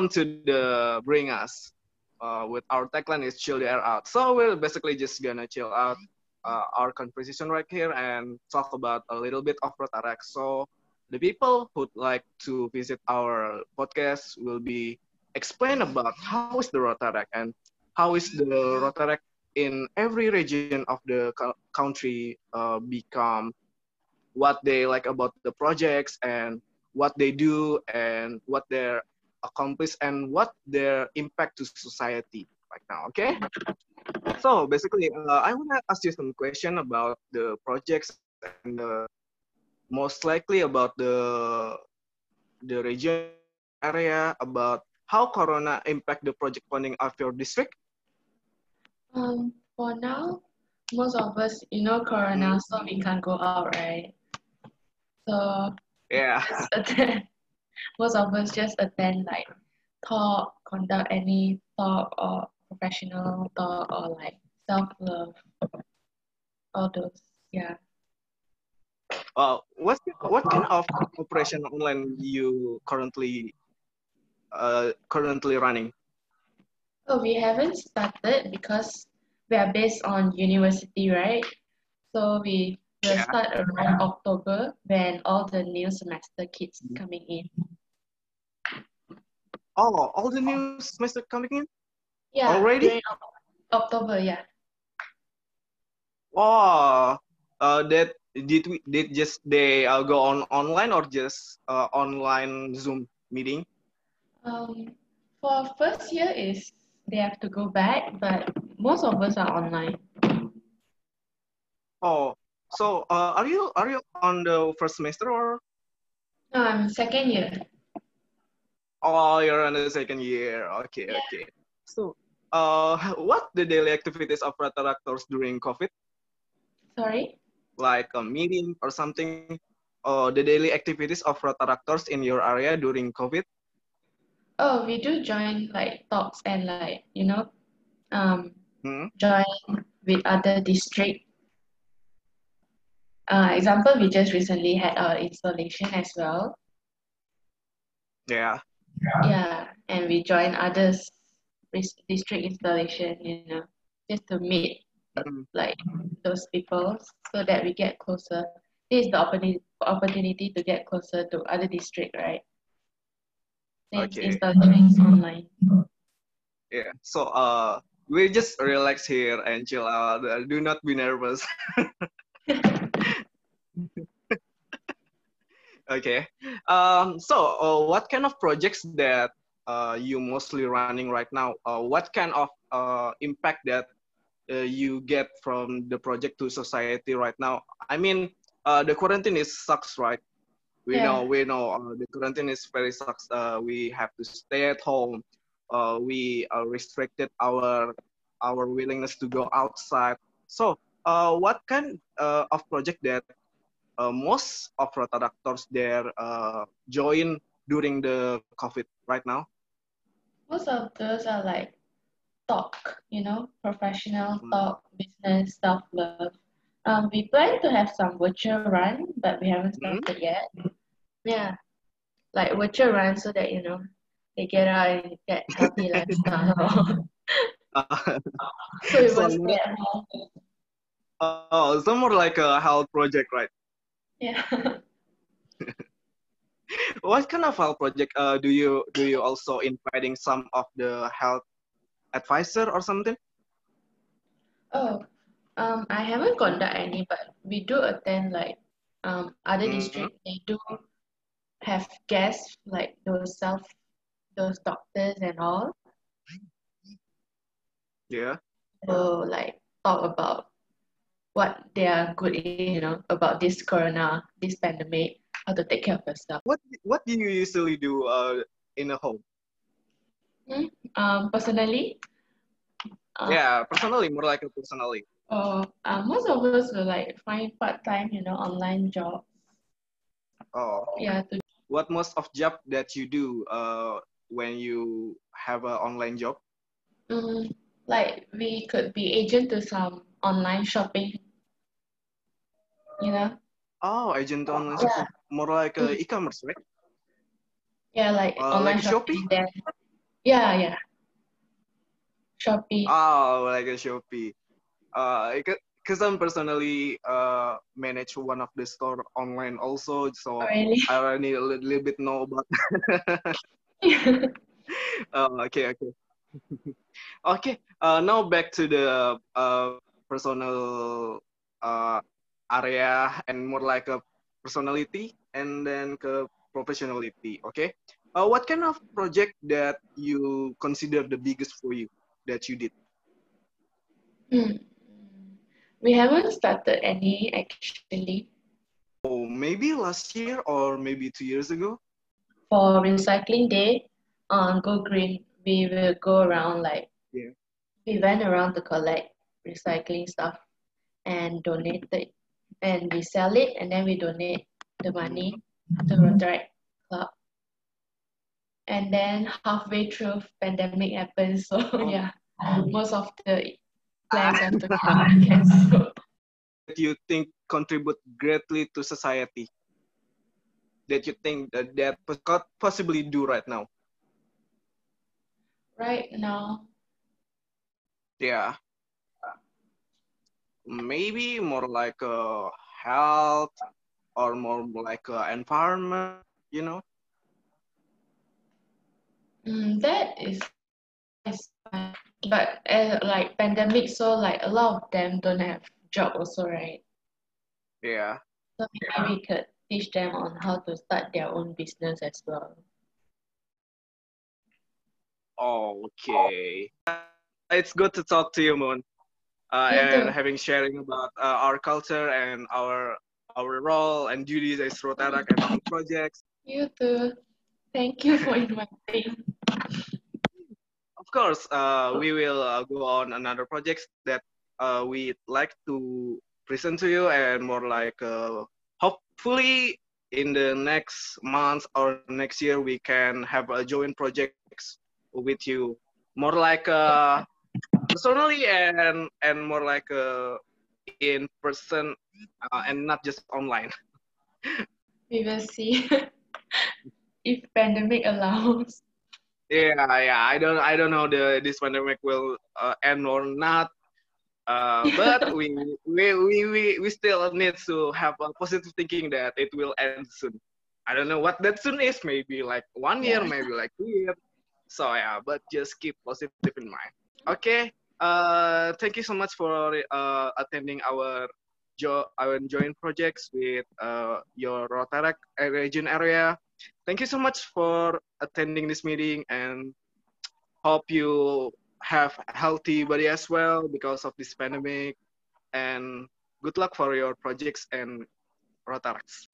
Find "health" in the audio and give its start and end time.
232.60-232.90, 237.56-237.78, 241.16-241.42, 382.84-383.58